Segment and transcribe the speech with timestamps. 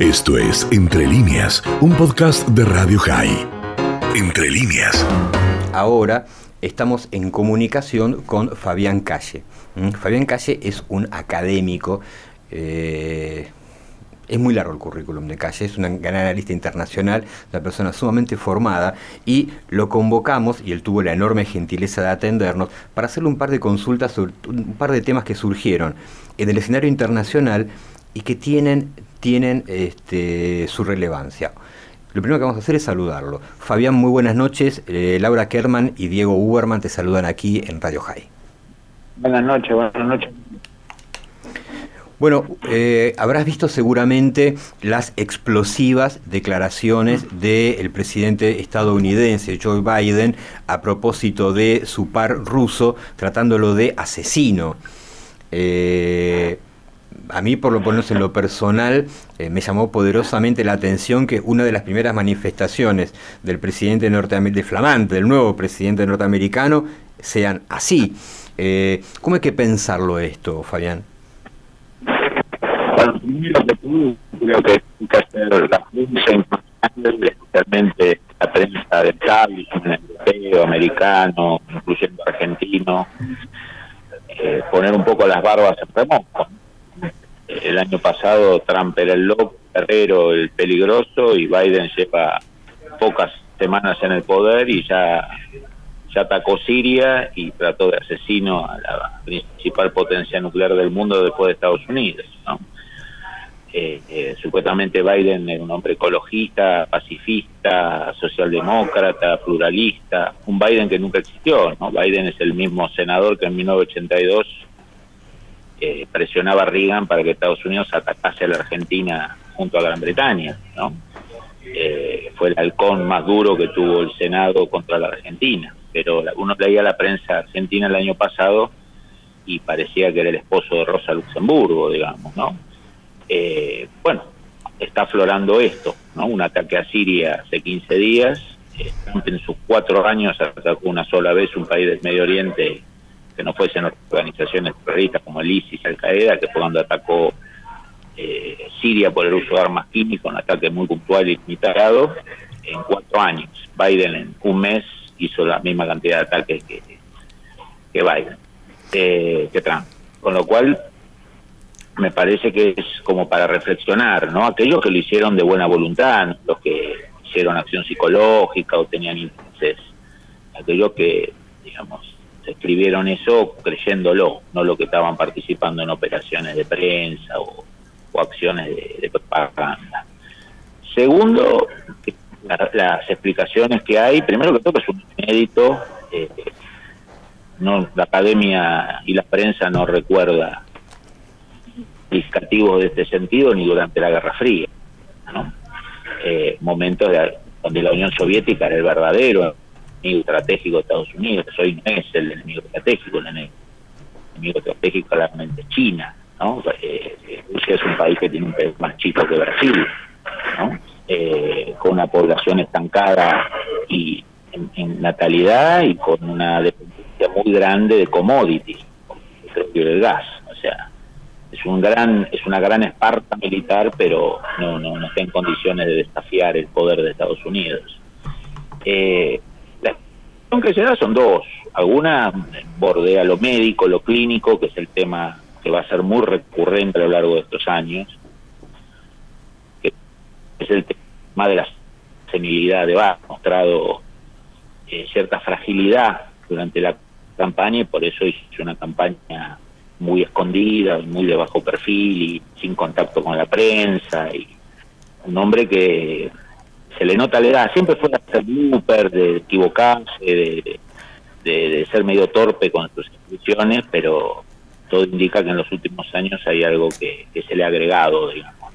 [0.00, 3.46] Esto es Entre líneas, un podcast de Radio High.
[4.16, 5.06] Entre líneas.
[5.74, 6.24] Ahora
[6.62, 9.42] estamos en comunicación con Fabián Calle.
[9.76, 9.90] ¿Mm?
[9.90, 12.00] Fabián Calle es un académico.
[12.50, 13.50] eh,
[14.26, 18.38] es muy largo el currículum de Calle, es un gran analista internacional, una persona sumamente
[18.38, 18.94] formada,
[19.26, 23.50] y lo convocamos, y él tuvo la enorme gentileza de atendernos, para hacerle un par
[23.50, 25.96] de consultas sobre un par de temas que surgieron
[26.38, 27.68] en el escenario internacional
[28.14, 31.52] y que tienen, tienen este, su relevancia.
[32.12, 33.40] Lo primero que vamos a hacer es saludarlo.
[33.58, 34.82] Fabián, muy buenas noches.
[34.88, 38.28] Eh, Laura Kerman y Diego Uberman te saludan aquí en Radio High.
[39.16, 40.30] Buenas noches, buenas noches.
[42.18, 51.54] Bueno, eh, habrás visto seguramente las explosivas declaraciones del presidente estadounidense Joe Biden a propósito
[51.54, 54.76] de su par ruso, tratándolo de asesino.
[55.50, 56.58] Eh,
[57.32, 59.06] a mí, por lo menos en lo personal,
[59.38, 64.68] eh, me llamó poderosamente la atención que una de las primeras manifestaciones del presidente norteamericano,
[64.68, 66.84] flamante, del nuevo presidente norteamericano,
[67.18, 68.14] sean así.
[68.56, 71.02] Eh, ¿Cómo hay que pensarlo esto, Fabián?
[72.96, 79.02] Bueno, primero que todo, creo que hay que hacer la prensa internacional, especialmente la prensa
[79.02, 83.06] del establishment europeo, americano, incluyendo argentino,
[84.28, 86.49] eh, poner un poco las barbas en remojo.
[87.90, 92.38] Año pasado Trump era el loco, Guerrero el peligroso y Biden lleva
[93.00, 95.28] pocas semanas en el poder y ya
[96.14, 101.48] ya atacó Siria y trató de asesino a la principal potencia nuclear del mundo después
[101.48, 102.26] de Estados Unidos.
[102.46, 102.60] ¿no?
[103.72, 111.18] Eh, eh, supuestamente Biden era un hombre ecologista, pacifista, socialdemócrata, pluralista, un Biden que nunca
[111.18, 111.76] existió.
[111.80, 111.90] ¿no?
[111.90, 114.46] Biden es el mismo senador que en 1982
[115.80, 120.00] eh, presionaba a Reagan para que Estados Unidos atacase a la Argentina junto a Gran
[120.00, 120.58] Bretaña.
[120.76, 120.92] ¿no?
[121.64, 125.74] Eh, fue el halcón más duro que tuvo el Senado contra la Argentina.
[125.92, 128.70] Pero uno leía la prensa argentina el año pasado
[129.46, 132.56] y parecía que era el esposo de Rosa Luxemburgo, digamos, ¿no?
[133.28, 134.24] Eh, bueno,
[134.78, 136.26] está aflorando esto, ¿no?
[136.26, 138.92] Un ataque a Siria hace 15 días, eh,
[139.26, 142.82] en sus cuatro años atacó una sola vez un país del Medio Oriente
[143.42, 147.32] no fuesen organizaciones terroristas como el ISIS, Al Qaeda, que fue cuando atacó
[148.16, 152.14] eh, Siria por el uso de armas químicas, un ataque muy puntual y limitado,
[152.64, 153.48] en cuatro años.
[153.78, 154.84] Biden en un mes
[155.18, 156.82] hizo la misma cantidad de ataques que,
[157.92, 158.36] que Biden,
[158.92, 159.86] eh, que Trump.
[160.20, 160.78] Con lo cual,
[161.96, 164.44] me parece que es como para reflexionar, ¿no?
[164.44, 169.78] Aquellos que lo hicieron de buena voluntad, los que hicieron acción psicológica o tenían intereses,
[170.58, 171.32] aquellos que,
[171.64, 172.00] digamos,
[172.52, 177.64] escribieron eso creyéndolo, no lo que estaban participando en operaciones de prensa o,
[178.18, 178.68] acciones
[179.00, 180.04] de, propaganda.
[180.94, 181.68] Segundo,
[182.44, 185.80] la, las explicaciones que hay, primero que todo es un inédito,
[186.12, 186.28] eh,
[187.60, 190.64] no, la academia y la prensa no recuerda
[192.10, 194.66] indicativos de este sentido ni durante la Guerra Fría.
[196.24, 199.54] Eh, momentos de, donde la Unión Soviética era el verdadero
[200.02, 205.64] enemigo estratégico de Estados Unidos, hoy no es el enemigo estratégico, el enemigo estratégico claramente
[205.68, 206.62] China, ¿no?
[206.82, 209.86] Eh, Rusia es un país que tiene un país más chico que Brasil,
[210.58, 210.78] ¿no?
[211.08, 213.50] Eh, con una población estancada
[213.88, 218.78] y en, natalidad y con una dependencia muy grande de commodities,
[219.08, 219.20] como
[219.74, 220.90] el el gas, o sea,
[221.52, 225.86] es un gran es una gran esparta militar pero no no no está en condiciones
[225.86, 228.00] de desafiar el poder de Estados Unidos
[228.84, 229.40] eh,
[230.58, 231.44] que se da son dos.
[231.74, 232.32] Alguna
[232.78, 236.98] bordea lo médico lo clínico que es el tema que va a ser muy recurrente
[236.98, 238.08] a lo largo de estos años
[239.82, 239.92] que
[240.58, 241.68] es el tema de la
[242.30, 244.02] senilidad de ha mostrado
[244.88, 246.96] eh, cierta fragilidad durante la
[247.36, 249.58] campaña y por eso hizo una campaña
[250.00, 254.48] muy escondida, muy de bajo perfil y sin contacto con la prensa y
[255.24, 256.30] un hombre que
[256.98, 260.80] se le nota la edad, siempre fue hacer blooper, de equivocarse, de,
[261.44, 264.44] de, ser medio torpe con sus instituciones, pero
[264.88, 268.72] todo indica que en los últimos años hay algo que, se le ha agregado, digamos.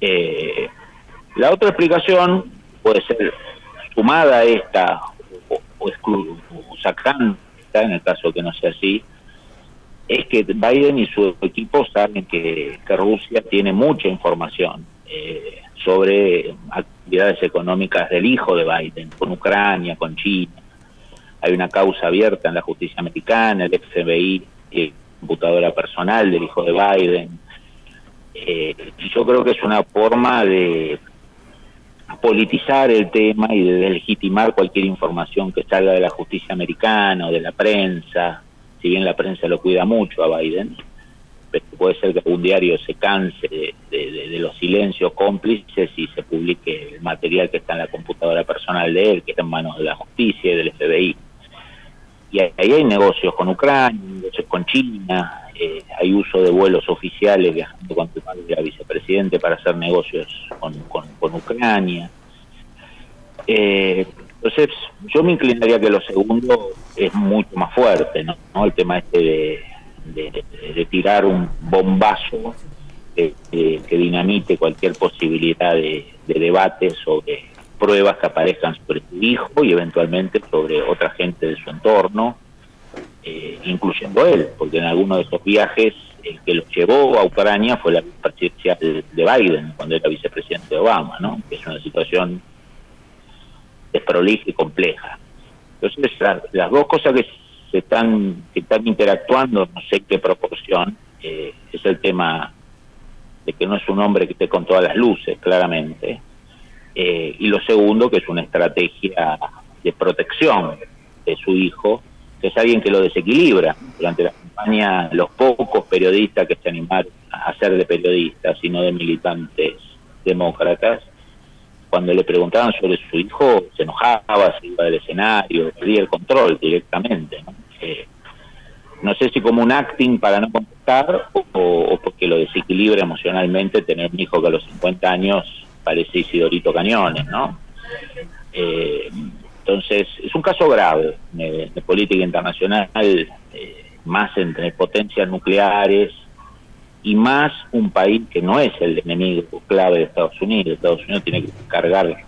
[0.00, 0.68] Eh,
[1.36, 2.50] la otra explicación
[2.82, 3.32] puede ser
[3.94, 5.00] sumada a esta
[5.48, 7.36] o, o, o sacando,
[7.72, 9.02] en el caso que no sea así,
[10.08, 16.54] es que Biden y su equipo saben que, que Rusia tiene mucha información eh, sobre
[17.04, 20.54] actividades económicas del hijo de Biden, con Ucrania, con China.
[21.42, 26.64] Hay una causa abierta en la justicia americana, el FBI, eh, computadora personal del hijo
[26.64, 27.38] de Biden.
[28.34, 28.74] Eh,
[29.14, 30.98] yo creo que es una forma de
[32.22, 37.32] politizar el tema y de legitimar cualquier información que salga de la justicia americana o
[37.32, 38.42] de la prensa,
[38.80, 40.76] si bien la prensa lo cuida mucho a Biden,
[41.60, 43.48] puede ser que algún diario se canse
[43.90, 48.92] de, los silencios cómplices y se publique el material que está en la computadora personal
[48.92, 51.16] de él, que está en manos de la justicia y del FBI.
[52.32, 57.54] Y ahí hay negocios con Ucrania, negocios con China, eh, hay uso de vuelos oficiales
[57.54, 60.26] viajando con madre vicepresidente para hacer negocios
[60.58, 60.74] con,
[61.20, 62.10] con, Ucrania.
[63.46, 64.04] Eh,
[64.42, 64.68] entonces,
[65.14, 68.64] yo me inclinaría que lo segundo es mucho más fuerte, ¿no?
[68.64, 69.60] El tema este de,
[70.04, 70.44] de,
[70.90, 72.54] tirar un bombazo
[73.14, 77.46] que dinamite cualquier posibilidad de, de debate sobre
[77.78, 82.36] pruebas que aparezcan sobre su hijo y eventualmente sobre otra gente de su entorno
[83.26, 87.78] eh, incluyendo él, porque en alguno de esos viajes el que lo llevó a Ucrania
[87.78, 91.40] fue la presidencia de, Biden, cuando era vicepresidente de Obama, ¿no?
[91.48, 92.42] que es una situación
[93.92, 95.18] desprolija y compleja.
[95.80, 96.12] Entonces,
[96.52, 97.26] las dos cosas que
[97.74, 102.54] se están, que están interactuando, no sé qué proporción, eh, es el tema
[103.44, 106.20] de que no es un hombre que esté con todas las luces, claramente,
[106.94, 109.40] eh, y lo segundo, que es una estrategia
[109.82, 110.76] de protección
[111.26, 112.00] de su hijo,
[112.40, 113.74] es alguien que lo desequilibra.
[113.98, 118.82] Durante la campaña, los pocos periodistas que se animaron a ser de periodistas y no
[118.82, 119.74] de militantes
[120.24, 121.02] demócratas,
[121.90, 126.56] cuando le preguntaban sobre su hijo, se enojaba, se iba del escenario, perdía el control
[126.60, 127.42] directamente.
[127.42, 127.63] ¿no?
[127.80, 128.06] Eh,
[129.04, 134.10] no sé si como un acting para no contestar o, porque lo desequilibra emocionalmente tener
[134.10, 137.58] un hijo que a los 50 años parece Isidorito Cañones, ¿no?
[138.52, 139.10] Eh,
[139.58, 143.28] entonces, es un caso grave de, política internacional, eh,
[144.06, 146.12] más entre potencias nucleares
[147.02, 150.76] y más un país que no es el enemigo clave de Estados Unidos.
[150.76, 152.24] Estados Unidos tiene que cargar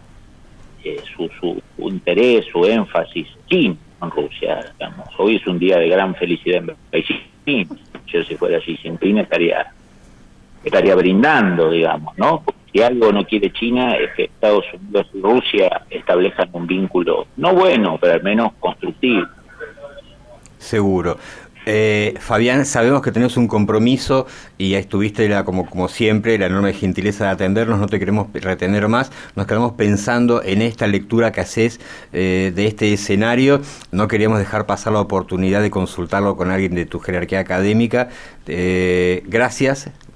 [0.85, 4.73] eh, su, su, interés, su énfasis China en Rusia.
[4.79, 5.09] Digamos.
[5.19, 7.69] Hoy es un día de gran felicidad en Beijing.
[8.07, 9.73] Yo si fuera Xi Jinping estaría,
[10.65, 12.43] estaría brindando, digamos, ¿no?
[12.77, 17.55] si algo no quiere China es que Estados Unidos y Rusia establezcan un vínculo, no
[17.55, 19.27] bueno, pero al menos constructivo.
[20.59, 21.19] Seguro.
[21.69, 24.27] Eh, Fabián, sabemos que tenés un compromiso
[24.57, 29.47] y estuviste como siempre, la enorme gentileza de atendernos, no te queremos retener más, nos
[29.47, 31.81] quedamos pensando en esta lectura que haces
[32.13, 33.61] eh, de este escenario,
[33.91, 38.11] no queríamos dejar pasar la oportunidad de consultarlo con alguien de tu jerarquía académica.
[38.47, 39.91] Eh, gracias,